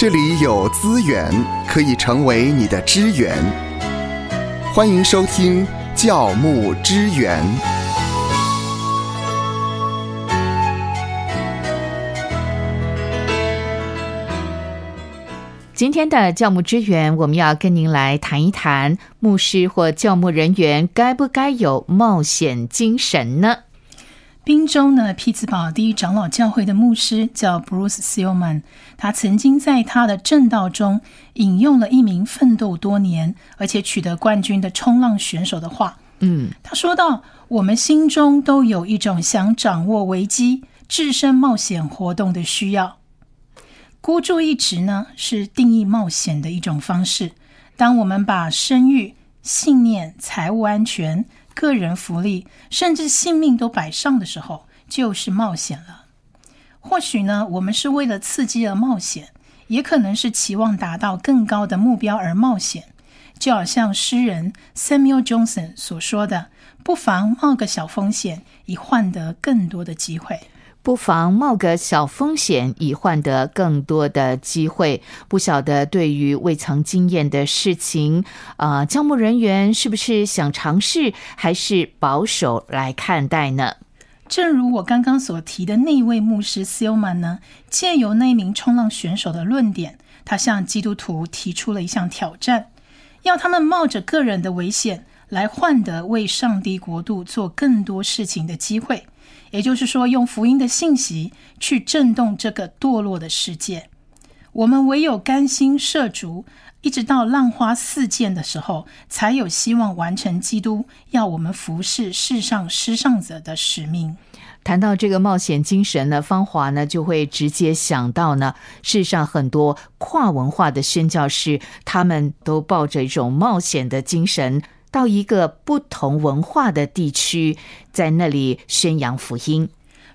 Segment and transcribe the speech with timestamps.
[0.00, 1.28] 这里有资源
[1.66, 3.36] 可以成为你的支援。
[4.72, 7.42] 欢迎收听教牧支援。
[15.74, 23.56] 今天的教牧支援，我们要跟您来谈一谈牧师或教牧人员该不该有冒险精神呢？
[24.48, 28.62] 宾州呢，匹兹堡第一长老教会的牧师叫 Bruce Seelman，
[28.96, 31.02] 他曾经在他的正道中
[31.34, 35.98] 引用了一名奋斗多年而且取得冠军的冲浪选手的话。
[36.20, 42.96] 嗯，他说到：“我们心中都有一种想掌握危机、置身冒险活动的需要。
[44.00, 47.32] 孤注一掷呢，是定义冒险的一种方式。
[47.76, 51.26] 当我们把生育、信念、财务安全、
[51.58, 56.04] 个人福利，甚至性命都摆上的时候，就是冒险了。
[56.78, 59.30] 或许呢，我们是为了刺激而冒险，
[59.66, 62.84] 也可能是期望达到更高的目标而冒险。
[63.40, 66.46] 就好像诗人 Samuel Johnson 所说的
[66.84, 70.42] ：“不妨冒个小风险，以换得更多的机会。”
[70.88, 75.02] 不妨冒个小风险，以换得更多的机会。
[75.28, 78.24] 不晓得对于未曾经验的事情，
[78.56, 83.74] 啊，教牧人员是不是想尝试，还是保守来看待呢？
[84.30, 92.68] 正如我刚刚所提的那位牧师 Seelman 呢，借由那名冲浪选手的论点，他向基督徒提出了一项挑战，
[93.24, 99.04] 要他们冒着个人的危险，来换得为上帝国度做更多事情的机会。
[99.50, 103.88] 也就是说，用福音的信息去震动这个堕落的世界。
[104.52, 106.44] 我们唯有甘心涉足，
[106.80, 114.16] 一直到浪花四溅的时候，才有希望完成基督要我们服侍世上失丧者的使命。
[114.64, 124.62] 谈到这个冒险精神呢，芳华呢就会直接想到呢，世上很多跨文化的宣教士，他们都抱着一种冒险的精神。
[124.90, 127.56] 到一个不同文化的地区，
[127.92, 129.68] 在那里宣扬福音。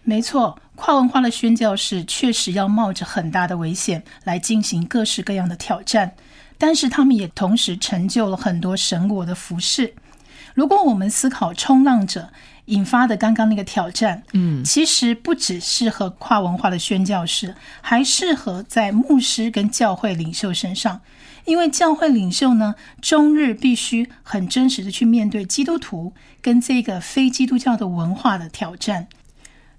[0.03, 6.16] 没错，跨文化的宣教士确实要冒着很大的危险来进行各式各样的挑战，
[6.57, 9.94] 但是他们也同时成就了很多神国的服饰。
[10.53, 12.29] 如果我们思考冲浪者
[12.66, 21.01] 引发的刚刚那个挑战，嗯，其实不只适合跨文化的宣教士，还适合在牧师跟教会领袖身上。
[21.45, 29.07] 因为教会领袖呢，终日必须很真实的去面对基督徒跟这个非基督教的文化的挑战。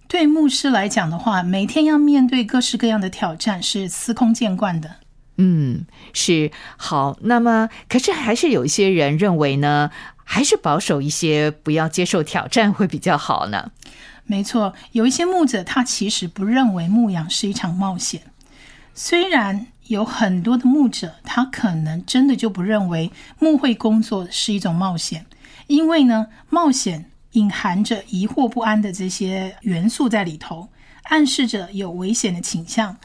[0.06, 4.96] 对牧师来讲的话，每天要面对各式各样的挑战是司空见惯的。
[5.38, 7.18] 嗯，是好。
[7.22, 9.90] 那么，可是还是有一些人认为呢，
[10.22, 13.72] 还是保守一些，不要接受挑战会比较好呢。
[14.26, 18.22] 没错，有一些牧者他其实不认为牧养是一场冒险，
[18.94, 19.68] 虽然。
[19.88, 25.26] 有很多的牧者，他可能真的就不认为牧会工作是一种冒险，
[25.66, 30.68] 因为呢，冒险隐含着疑惑不安的这些元素在里头，
[31.04, 32.96] 暗示着有危险的倾向。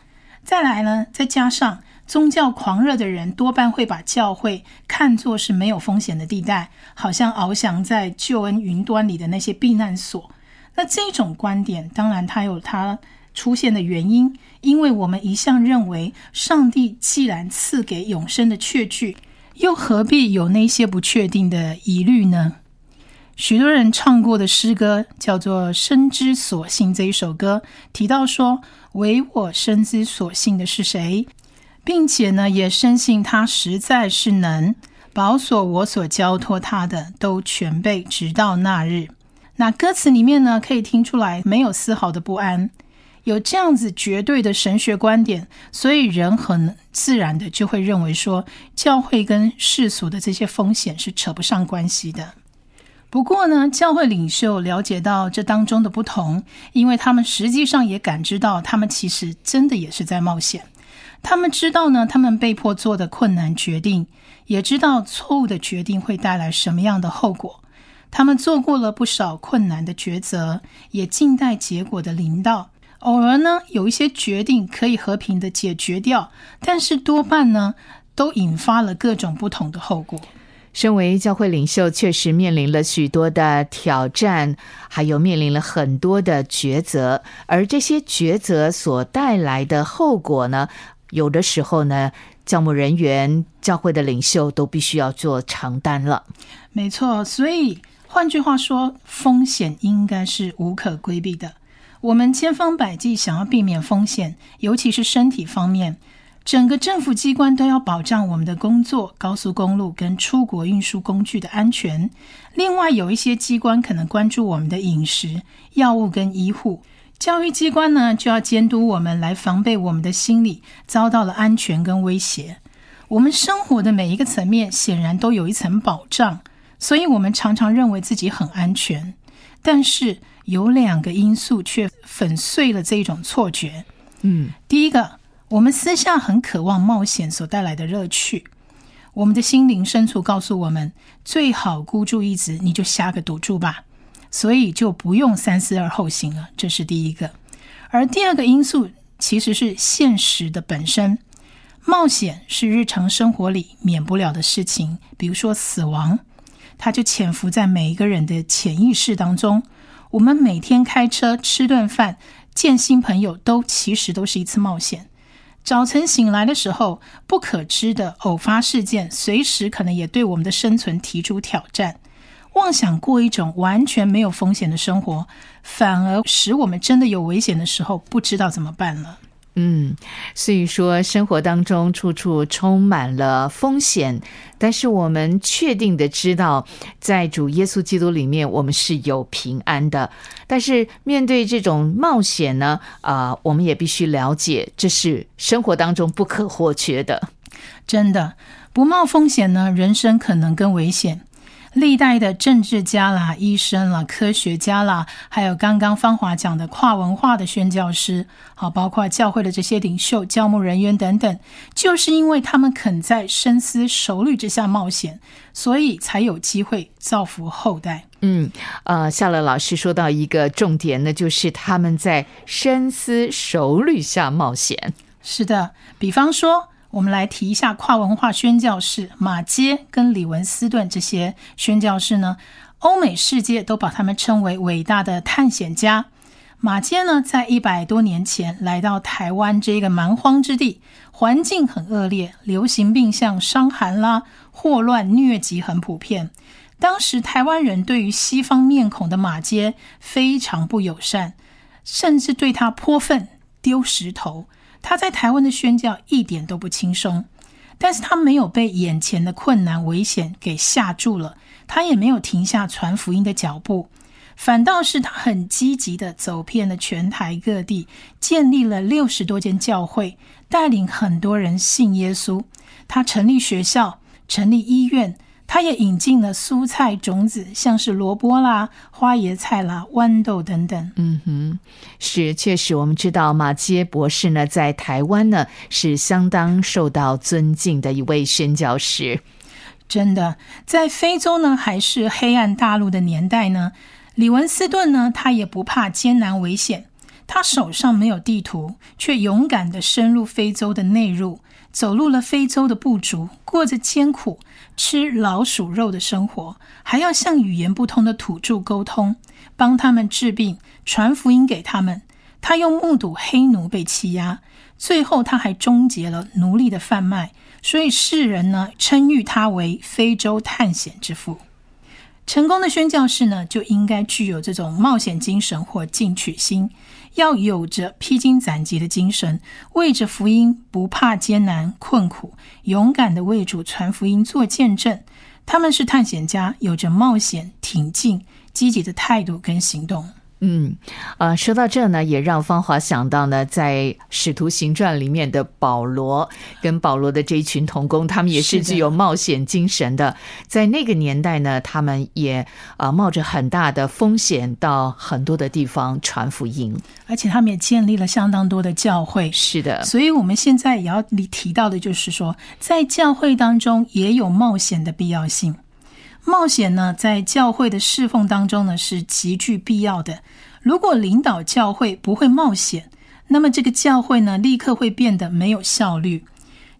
[0.43, 10.31] 再来呢，再加上宗教狂热的人多半会把教会看作是没有风险的地带，好像翱翔在救恩云端里的那些避难所。
[10.75, 12.97] 那这种观点，当然它有它。
[13.33, 19.17] 出现的原因，因为我们一向认为，上帝既然赐给永生的确据，
[19.55, 22.57] 又何必有那些不确定的疑虑呢？
[23.35, 27.61] 许多人唱过的诗歌叫做《生之所信》这一首歌，
[27.93, 28.59] 提到说
[28.93, 31.25] ：“唯我生之所信的是谁？”
[31.85, 34.75] 并且呢，也深信他实在是能
[35.13, 39.07] 保所我所交托他的，都全备，直到那日。
[39.55, 42.69] 那歌词里面呢，可以听出来没有丝毫的不安。
[43.29, 52.33] 有这样子绝对的神学观点，所以人很自然的就会认为说，教会跟世俗的这些风险是扯不上关系的。
[53.11, 60.63] 不过呢，教会领袖了解到这当中的不同，因为他们实际上也感知到，他们其实真的也是在冒险。
[61.21, 64.07] 他们知道呢，他们被迫做的困难决定，
[64.47, 67.61] 也知道错误的决定会带来什么样的后果。
[68.09, 70.61] 他们做过了不少困难的抉择，
[70.91, 72.71] 也静待结果的临到。
[72.99, 77.75] 偶尔呢，有一些决定可以和平的解决掉，但是多半呢，
[78.13, 80.19] 都引发了各种不同的后果。
[80.71, 84.55] 身为教会领袖，确实面临了许多的挑战，
[84.87, 90.67] 还有面临了很多的抉择，而这些抉择所带来的后果呢，
[91.09, 92.11] 有的时候呢，
[92.45, 96.23] 教牧人员、教会的领袖都必须要做承担了。
[96.71, 101.53] 没错，所以换句话说，风险应该是无可规避的。
[102.01, 105.97] 我们千方百计想要避免风险，尤其是身体方面，
[106.45, 112.09] 整个政府机关都要保障我们的工作、高速公路跟出国运输工具的安全。
[112.55, 115.41] 另外，有一些机关可能关注我们的饮食、
[115.73, 116.81] 药物跟医护。
[117.17, 122.57] 教育机关呢，就要监督我们，来防备我们的心理遭到了安全跟威胁。
[123.09, 126.39] 我们生活的每一个层面，显然都有一层保障，
[126.79, 129.13] 所以我们常常认为自己很安全。
[129.61, 130.19] 但是
[130.49, 133.85] 有两个因素却粉碎了这一种错觉。
[134.21, 135.19] 嗯，第一个。
[135.49, 138.43] 我们私下很渴望冒险所带来的乐趣，
[139.15, 140.91] 我们的心灵深处告诉我们，
[141.25, 143.83] 最好孤注一掷，你就下个赌注吧，
[144.29, 146.49] 所以就不用三思而后行了。
[146.55, 147.31] 这是第一个，
[147.89, 151.17] 而第二个因素其实是现实的本身，
[151.83, 156.19] 冒险是日常生活里免不了的事情，比如说死亡，
[156.77, 159.63] 它就潜伏在每一个人的潜意识当中。
[160.11, 162.17] 我们每天开车、吃顿饭、
[162.55, 165.07] 见新朋友，都其实都是一次冒险。
[165.63, 171.99] 早晨醒来的时候，不可知的偶发事件，随时可能也对我们的生存提出挑战。
[172.53, 175.27] 妄想过一种完全没有风险的生活，
[175.61, 179.19] 反而使我们真的有危险的时候，不知道怎么办了。
[179.55, 179.95] 嗯，
[180.33, 184.21] 所以说生活当中处处充满了风险，
[184.57, 186.65] 但是我们确定的知道，
[186.99, 190.09] 在主耶稣基督里面，我们是有平安的。
[190.47, 197.29] 但是面对这种冒险呢，啊，我们也必须了解，这是生活当中不可或缺的。
[197.85, 198.35] 真的，
[198.71, 201.21] 不冒风险呢，人生可能更危险。
[201.73, 208.25] 历代的政治家啦、医生啦、科学家啦，还有刚刚芳华讲的跨文化的宣教师，
[208.55, 211.39] 好，包括教会的这些领袖、教牧人员等等，
[211.75, 215.19] 就是因为他们肯在深思熟虑之下冒险，
[215.53, 218.05] 所以才有机会造福后代。
[218.21, 218.51] 嗯，
[218.83, 224.93] 呃，夏乐老师说到一个重点呢，就是他们在深思熟虑下冒险。
[225.21, 226.69] 是的，比方说。
[226.91, 232.37] 我们来提一下跨文化宣教士马街跟李文斯顿这些宣教士呢，
[232.79, 236.05] 欧美世界都把他们称为伟大的探险家。
[236.59, 240.81] 马街呢，在一百多年前来到台湾这个蛮荒之地，
[241.11, 246.31] 环境很恶劣，流行病像伤寒啦、霍乱、疟疾很普遍。
[246.79, 251.33] 当时台湾人对于西方面孔的马街非常不友善，
[251.83, 253.27] 甚至对他泼粪、
[253.61, 254.47] 丢石头。
[254.81, 257.25] 他在台湾的宣教一点都不轻松，
[257.77, 261.37] 但是他没有被眼前的困难危险给吓住了，
[261.67, 263.89] 他也没有停下传福音的脚步，
[264.35, 267.87] 反倒是他很积极的走遍了全台各地，
[268.19, 272.43] 建立了六十多间教会，带领很多人信耶稣。
[272.87, 275.17] 他成立学校，成立医院。
[275.51, 280.91] 他也引进了蔬菜种子，像是萝卜啦、花椰菜啦、豌豆等等。
[280.95, 281.59] 嗯哼，
[281.97, 289.21] 是确实，我们知道马杰博士呢，在台湾呢是相当受到尊敬的一位宣教师。
[289.87, 293.71] 真的，在非洲呢，还是黑暗大陆的年代呢，
[294.13, 296.85] 李文斯顿呢，他也不怕艰难危险，
[297.25, 301.39] 他手上没有地图，却勇敢的深入非洲的内陆。
[301.71, 304.39] 走入了非洲的部族，过着艰苦、
[304.75, 309.15] 吃老鼠肉的生活，还要向语言不通的土著沟通，
[309.55, 312.01] 帮他们治病、传福音给他们。
[312.41, 314.39] 他又目睹黑奴被欺压，
[314.77, 321.37] 最后他还终结了奴隶的贩卖，所以世人呢称誉他为非洲探险之父。
[322.25, 326.69] 成功的宣教士呢，就应该具有这种冒险精神或进取心。
[327.19, 329.41] 要有着披荆斩棘的精神，
[329.73, 332.33] 为着福音不怕艰难困苦，
[332.63, 335.01] 勇敢的为主传福音做见证。
[335.45, 338.23] 他们是探险家，有着冒险、挺进、
[338.53, 340.07] 积极的态度跟行动。
[340.41, 340.75] 嗯，
[341.17, 343.75] 啊，说到这呢，也让芳华想到呢，在
[344.09, 346.29] 《使徒行传》里面的保罗
[346.61, 350.15] 跟保罗的这一群童工，他们也是具有冒险精神的。
[350.47, 356.73] 在那个年代呢，他们也啊冒着很大的风险到很多的地方传福音，
[357.07, 359.29] 而且他们也建立了相当多的教会。
[359.33, 365.53] 是的，所以我们现在也要你提到的就是说，在教会当中也有冒险的必要性。
[366.25, 370.19] 冒险呢，在教会的侍奉当中呢，是极具必要的。
[370.61, 372.89] 如果领导教会不会冒险，
[373.27, 376.25] 那么这个教会呢，立刻会变得没有效率。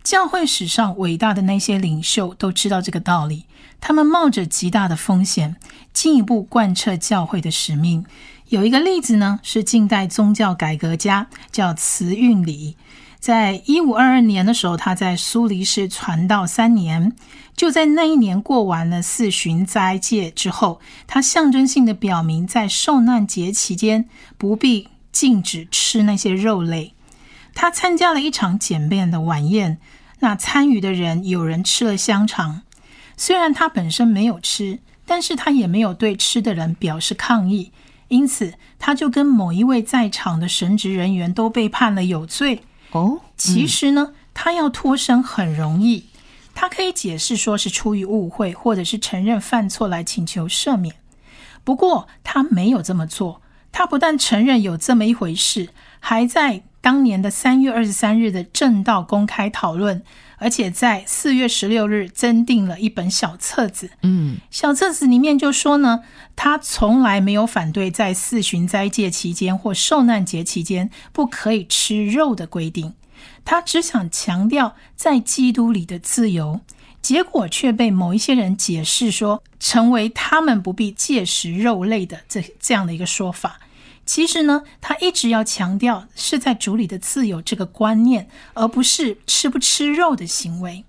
[0.04, 3.46] 教会史上伟大的那些领袖都知道这个道理，
[3.82, 5.56] 他们冒着极大的风险，
[5.94, 8.06] 进一步贯彻教会的使命。
[8.48, 12.76] 有一个例子呢，是近代宗教改革家，叫慈运礼。
[13.20, 17.14] 在一五二二年的时候，他在苏黎世传道三年。
[17.56, 24.08] 就在那一年过完了四旬斋戒之后，他象征性的表明，在受难节期间
[24.38, 26.94] 不必禁止吃那些肉类。
[27.54, 29.78] 他参加了一场简便的晚宴，
[30.20, 32.62] 那参与的人有人吃了香肠，
[33.18, 37.74] 虽然他本身没有吃，但是他也没有对吃的人表示抗议，
[38.08, 42.62] 因此他就跟某一位在场的神职人员都被判了有罪。
[42.92, 46.06] 哦，其实呢，他要脱身很容易，
[46.56, 50.96] 他可以解释说是出于误会，或者是承认犯错来请求赦免。
[51.64, 53.42] 不过他没有这么做，
[53.72, 55.70] 他不但承认有这么一回事，
[56.00, 60.02] 还在当年的三月二十三日的正道公开讨论，
[60.40, 63.92] 而且在四月十六日增订了一本小册子。
[64.02, 66.02] 嗯，小册子里面就说呢，
[66.36, 72.94] 他从来没有反对在四旬斋戒期间或受难节期间不可以吃肉的规定，
[73.46, 76.62] 他只想强调在基督里的自由。
[77.02, 83.58] 结果却被某一些人解释说，成为他们不必戒食肉类的这这样的一个说法。
[84.10, 90.84] 其实呢，他一直要强调是在主里的自由这个观念，而不是吃不吃肉的行为。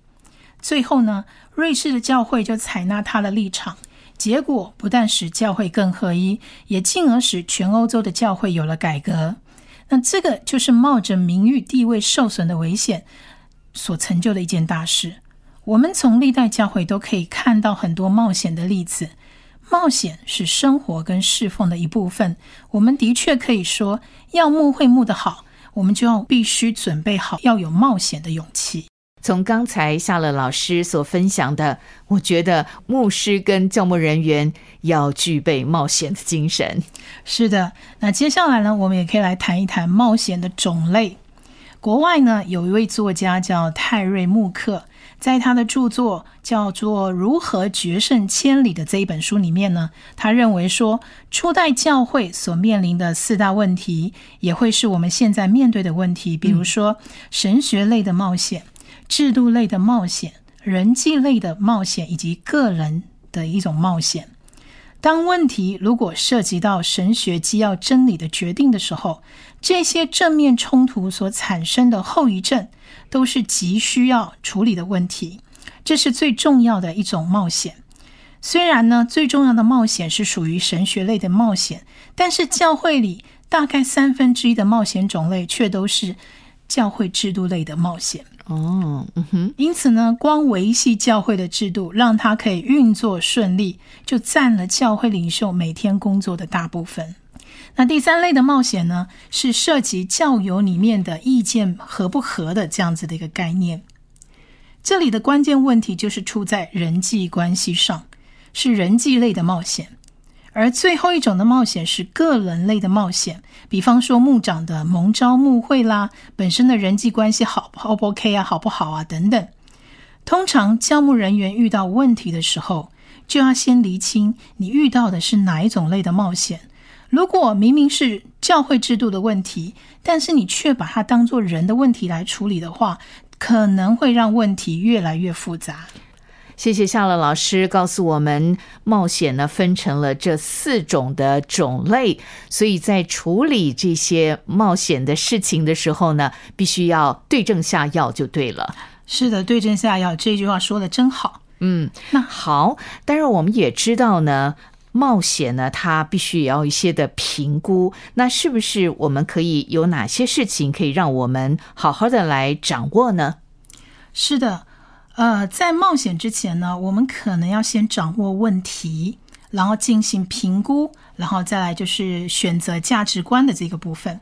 [0.59, 3.77] 最后呢，瑞士的教会就采纳他的立场，
[4.17, 9.35] 结果不但使教会更合一，也进而使全欧洲的教会有了改革。
[9.89, 13.05] 那这个就是冒着名誉地位受损的危险
[13.75, 15.17] 所成就的一件大事。
[15.65, 19.11] 我们从历代教会都可以看到很多冒险的例子。
[19.71, 22.35] 冒险是生活跟侍奉的一部分。
[22.71, 24.01] 我们的确可以说，
[24.31, 28.87] 要牧会牧得好，我们就要必须准备好要有冒险的勇气。
[29.21, 34.51] 从刚才夏乐老师所分享的，我觉得牧师跟教牧人员
[34.81, 36.83] 要具备冒险的精神。
[37.23, 41.17] 是的，那接下来呢，我们也可以来谈一谈冒险的种类。
[41.79, 44.83] 国外呢，有一位作家叫泰瑞·穆克。
[45.21, 50.99] 在他的著作叫做《如何决胜千里》的这一本书里面呢，他认为说，
[51.29, 56.35] 初代教会所面临的四大问题，也会是我们现在面对的问题。
[56.35, 56.97] 比如说，
[57.29, 58.63] 神学类的冒险、
[59.07, 64.27] 制度类的冒险、人际类的冒险，以及个人的一种冒险。
[65.01, 69.23] 当问题如果涉及到神学基要真理的决定的时候，
[69.59, 72.67] 这些正面冲突所产生的后遗症，
[73.09, 75.41] 都是急需要处理的问题。
[75.83, 77.77] 这是最重要的一种冒险。
[78.43, 86.15] 虽然呢，最重要的冒险是属于神学类的冒险，但是教会里大概三分之一的冒险种类却都是
[86.67, 88.23] 教会制度类的冒险。
[88.51, 97.15] 哦，嗯哼，因此呢，光维系教会的制度，让他可以运作顺利，就占了教会领袖每天工作的大部分。
[97.77, 103.83] 那第三类的冒险呢，是涉及教友里面的意见合不合的这样子的一个概念。
[104.83, 108.03] 这里的关键问题就是出在人际关系上，
[108.51, 109.97] 是人际类的冒险。
[110.53, 119.47] 而最后一种的冒险是个人类的冒险，比方说牧长的蒙招牧会啦，本身的人际关系好不 OK 啊，好不好啊等等。
[120.25, 122.91] 通常教牧人员遇到问题的时候，
[123.27, 126.59] 就要先厘清你遇到的是哪一种类的冒险。
[127.09, 132.99] 如果明明是教会制度的问题，但是你却把它当做人的问题来处理的话，
[133.37, 135.87] 可能会让问题越来越复杂。
[136.61, 142.19] 谢谢夏乐老师告诉我们，冒险呢分成了这四种的种类，
[142.51, 148.75] 所以在处理这些冒险的事情的时候呢，必须要对症下药就对了。
[149.07, 151.41] 是的，对症下药这句话说的真好。
[151.61, 154.53] 嗯，那好，当然我们也知道呢，
[154.91, 157.91] 冒险呢它必须也要一些的评估。
[158.13, 163.37] 那是不是我们可以有哪些事情可以让我们好好的来掌握呢？
[164.13, 164.67] 是的。
[165.15, 169.17] 呃，在冒险之前呢，我们可能要先掌握问题，
[169.49, 174.19] 然后进行评估，然后再来就是选择价值观的这个部分。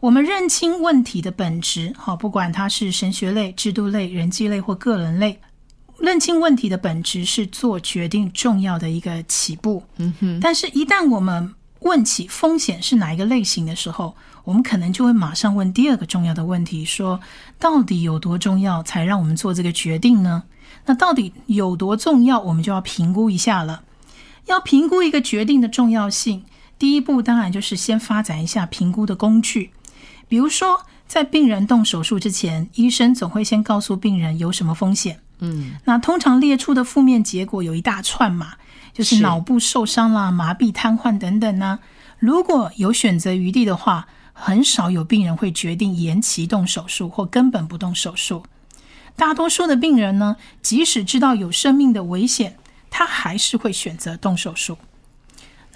[0.00, 5.40] 我们认清问题的本质，好，不管它是神学类、制度类、人际类或个人类，
[5.98, 9.82] 认清问题的本质是做决定重要的一个起步。
[9.96, 17.20] 嗯哼，但是，一旦我们问起风险是哪一个类型的时候，我们可能就会马上问第二个重要的问题：说
[17.58, 20.44] 到底有多重要，才让我们做这个决定呢？
[20.86, 23.82] 那到底有多重要，我们就要评估一下了。
[24.46, 26.44] 要评估一个决定的重要性，
[26.78, 29.70] 第一步当然就是先发展一下评估的工具。
[30.26, 35.20] 比如说，在病人动手术之前，医生总会先告诉病人有什么风险。
[35.40, 38.54] 嗯，那通常列出的负面结果有一大串嘛，
[38.98, 41.78] 就是脑部受伤啦、麻痹、瘫痪等等呢。
[42.18, 48.42] 如果有选择余地的话，很少有病人会决定延期动手术或根本不动手术。
[49.14, 52.56] 大多数的病人呢，即使知道有生命的危险，
[52.90, 54.76] 他还是会选择动手术。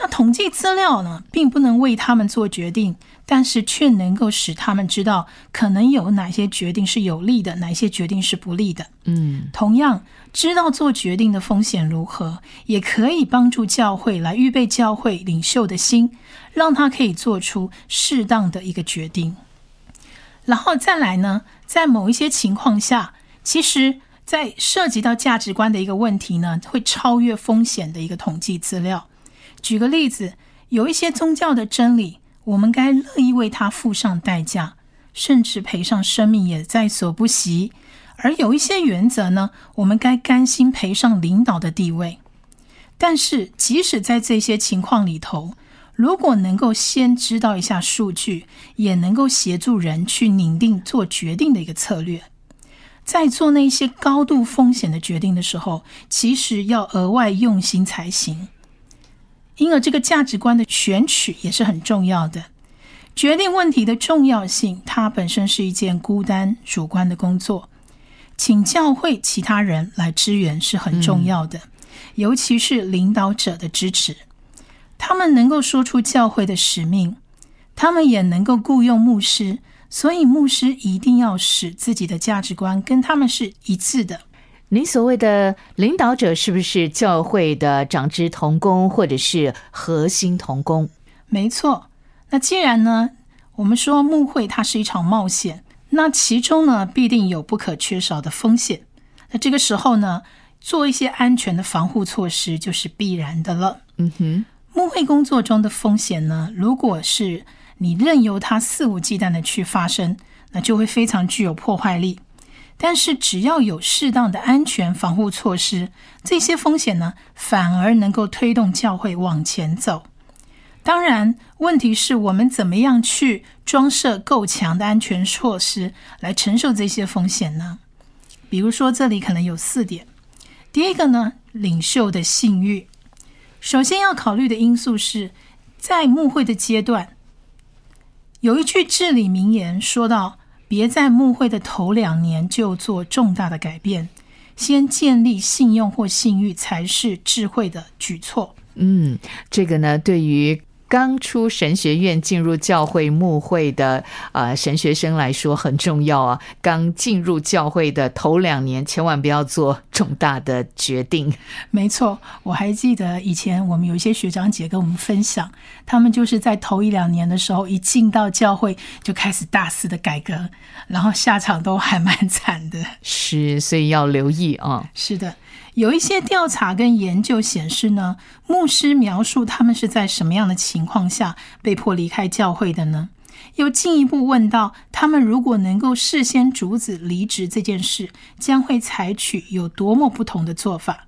[0.02, 8.88] 那统计资料呢，并不能为他们做决定，但是却能够使他们知道可能有哪些决定是有利的，哪些决定是不利的。
[9.04, 16.11] 嗯，同样，知道做决定的风险如何，也可以帮助教会来预备教会领袖的心，
[16.52, 19.37] 让他可以做出适当的一个决定。
[20.44, 29.06] 然后再来呢，在某一些情况下，其实，在涉及到价值观的一个问题呢，会超越风险的一个统计资料。
[29.62, 30.35] 举个例子，
[30.71, 34.75] 有一些宗教的真理，我们该乐意为它付上代价，
[35.14, 37.71] 甚至赔上生命也在所不惜；
[38.16, 42.19] 而有一些原则呢，我们该甘心赔上领导的地位。
[42.99, 45.54] 但是，即使在这些情况里头，
[45.95, 52.23] 如果能够先知道一下数据，也能够协助人去拟定做决定的一个策略。
[53.04, 58.49] 在做那些高度风险的决定的时候，其实要额外用心才行。
[59.62, 62.47] 因而，这个价值观的选取也是很重要的。
[63.14, 67.69] 决定问题的重要性，它本身是一件孤单主观的工作，
[68.37, 71.61] 请教会其他人来支援是很重要的，
[72.16, 74.16] 尤其是领导者的支持。
[74.99, 77.16] 他们能够说出教会的使命，
[77.76, 79.61] 他们也能够雇佣牧师。
[79.88, 84.23] 所以，牧师一定要使自己的价值观跟他们是一致的。
[84.75, 90.88] 您所谓的领导者，是不是教会的长职同工，或者是核心同工？
[91.26, 91.91] 没错。
[92.31, 93.11] 那既然呢，
[93.57, 98.81] 我们说牧会它是一场冒险，那其中呢必定有不可缺少的风险。
[99.33, 100.23] 那这个时候呢，
[100.59, 103.83] 做一些安全的防护措施就是必然的了。
[103.99, 107.45] 嗯哼，牧会工作中的风险呢，如果是
[107.76, 110.17] 你任由它肆无忌惮的去发生，
[110.52, 112.19] 那就会非常具有破坏力。
[112.85, 115.93] 但是只要有适当的安全防护措施，
[116.25, 120.03] 这些风险呢，反而能够推动教会往前走。
[120.83, 127.79] 当然，问题是我们怎么样去装设够强的安全措施来承受这些风险呢？
[128.51, 130.09] 比如说，这里可能有四点。
[130.73, 132.88] 第一个呢，领袖的信誉。
[133.61, 135.31] 首先要考虑的因素是
[135.79, 137.11] 在牧会的阶段。
[138.40, 140.40] 有一句至理名言说到
[140.72, 144.08] ：“别在募会的头两年就做重大的改变，
[144.56, 149.18] 先建立信用或信誉才是智慧的举措。”嗯，
[149.50, 150.62] 这个呢，对于。
[150.92, 156.38] 刚出神学院进入教会牧会的啊神学生来说很重要啊！
[156.61, 161.33] 刚进入教会的头两年，千万不要做重大的决定。
[161.70, 165.50] 没错，我还记得以前我们有一些学长姐跟我们分享，
[165.87, 170.50] 他们就是在头一两年的时候，一进到教会就开始大肆的改革，
[170.88, 172.78] 然后下场都还蛮惨的。
[173.00, 174.90] 是，所以要留意啊。
[174.92, 175.37] 是的。
[175.74, 183.11] 有一些调查跟研究显示呢，牧师描述他们是在什么样的情情况下被迫离开教会的呢？
[183.55, 191.07] 又进一步问到，他们如果能够事先阻止离职这件事，将会采取有多么不同的做法？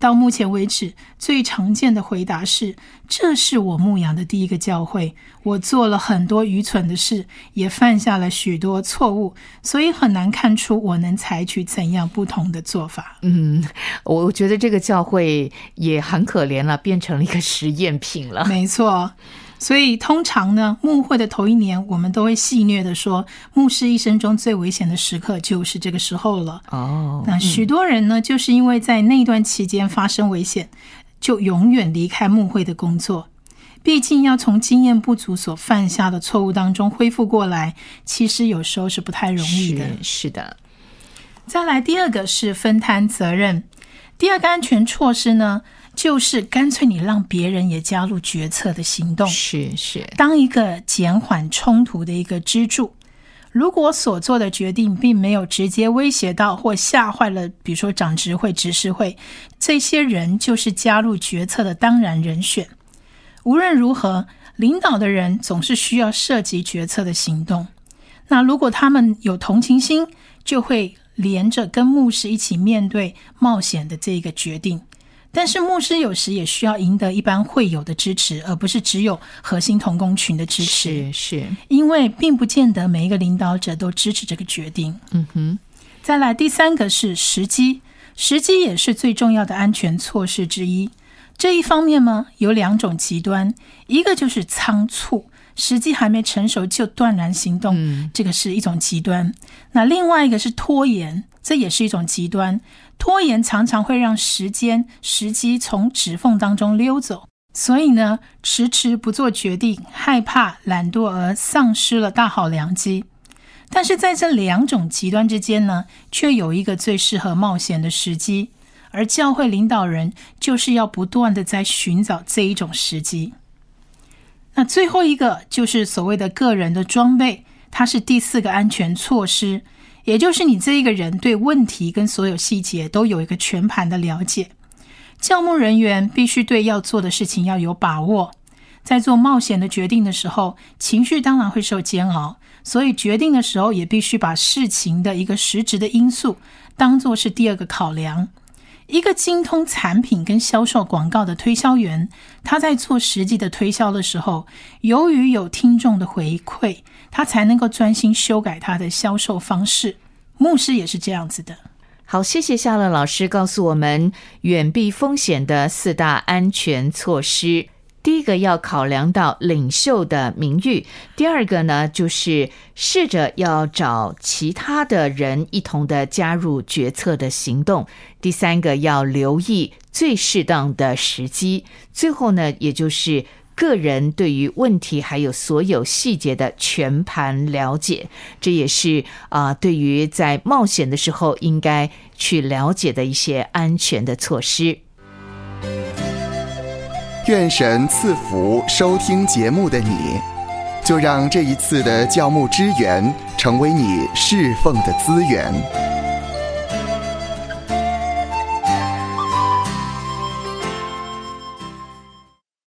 [0.00, 2.74] 到目前为止，最常见的回答是
[3.06, 13.62] ：“这是我牧养的第一个教会，我做了很多愚蠢的事，也犯下了许多错误，所以很难看出我能采取怎样不同的做法。”嗯，
[14.04, 18.46] 我觉得这个教会也很可怜了，变成了一个实验品了。
[18.46, 19.12] 没错。
[19.60, 26.62] 所以，通常呢，牧会的头一年，我们都会戏谑的说，牧师一生中最危险的时刻就是这个时候了。
[26.70, 30.70] 哦，那许多人呢，就是因为在那段期间发生危险，
[31.20, 33.28] 就永远离开牧会的工作。
[33.82, 37.74] 毕竟，要从经验不足所犯下的错误当中恢复过来，
[38.06, 39.86] 其实有时候是不太容易的。
[40.02, 40.56] 是的。
[41.46, 43.64] 再来，第二个是分摊责任。
[44.16, 45.62] 第二个安全措施呢？
[45.94, 52.94] 就是干脆你让别人也加入决策的行动，是是，当一个减缓冲突的一个支柱。
[53.52, 59.16] 如果所做的决定并没有直接威胁到或吓坏了，比如说长执会、执事会
[59.58, 62.68] 这些人，就是加入决策的当然人选。
[63.42, 67.66] 无论如何，领导的人总是需要涉及决策的行动。
[68.28, 70.06] 那如果他们有同情心，
[70.44, 74.80] 就会连着跟牧师一起面对冒险的这个决定。
[75.32, 81.12] 但是牧师有时也需要赢得一般会友的支持，而不是只有核心同工群的支持。
[81.12, 84.98] 是是，因为并不见得每一个领导者都支持这个决定。
[85.12, 85.58] 嗯哼。
[86.02, 87.82] 再来第三个是时机，
[88.16, 90.90] 时机也是最重要的安全措施之一。
[91.36, 93.54] 这一方面呢，有两种极端，
[93.86, 95.26] 一个就是仓促。
[95.56, 99.34] 时机还没成熟就断然行动，这个是一种极端。
[99.72, 102.60] 那另外一个是拖延，这也是一种极端。
[103.00, 107.26] 拖延常常会让时间时机从指缝当中溜走。
[107.52, 113.06] 所以呢，迟迟不做决定，害怕懒惰而丧失了大好良机。
[113.70, 118.50] 但是在这两种极端之间呢，却有一个最适合冒险的时机，
[118.90, 123.32] 而教会领导人就是要不断的在寻找这一种时机。
[124.54, 129.62] 那最后一个就是所谓的个人的装备，它是第四个安全措施，
[130.04, 134.50] 也就是你这一个人对问题跟所有细节都有一个全盘的了解。
[135.20, 138.30] 教牧人员必须对要做的事情要有把握，
[138.82, 142.36] 在做冒险的决定的时候，情绪当然会受煎熬。
[142.62, 146.36] 所以决定的时候，也必须把事情的一个实质的因素
[146.76, 148.28] 当做是第二个考量。
[148.86, 152.08] 一个精通产品跟销售广告的推销员，
[152.42, 154.46] 他在做实际的推销的时候，
[154.80, 156.78] 由于有听众的回馈，
[157.10, 159.96] 他才能够专心修改他的销售方式。
[160.38, 161.56] 牧师也是这样子的。
[162.04, 167.68] 好，谢谢夏乐老师告诉我们远避风险的四大安全措施。
[168.02, 177.86] 第一个要考量到领袖的名誉，第二个呢就是试着要找其他的人一同的加入决策的行动，
[178.22, 183.26] 第三个要留意最适当的时机，最后呢也就是
[183.60, 188.08] 个人对于问题还有所有细节的全盘了解，
[188.40, 194.78] 这也是啊对于在冒险的时候应该去了解的一些安全的措施。
[197.28, 200.18] 愿神赐福收听节目的你，
[200.82, 205.89] 就让这一次的教牧支援成为你侍奉的资源。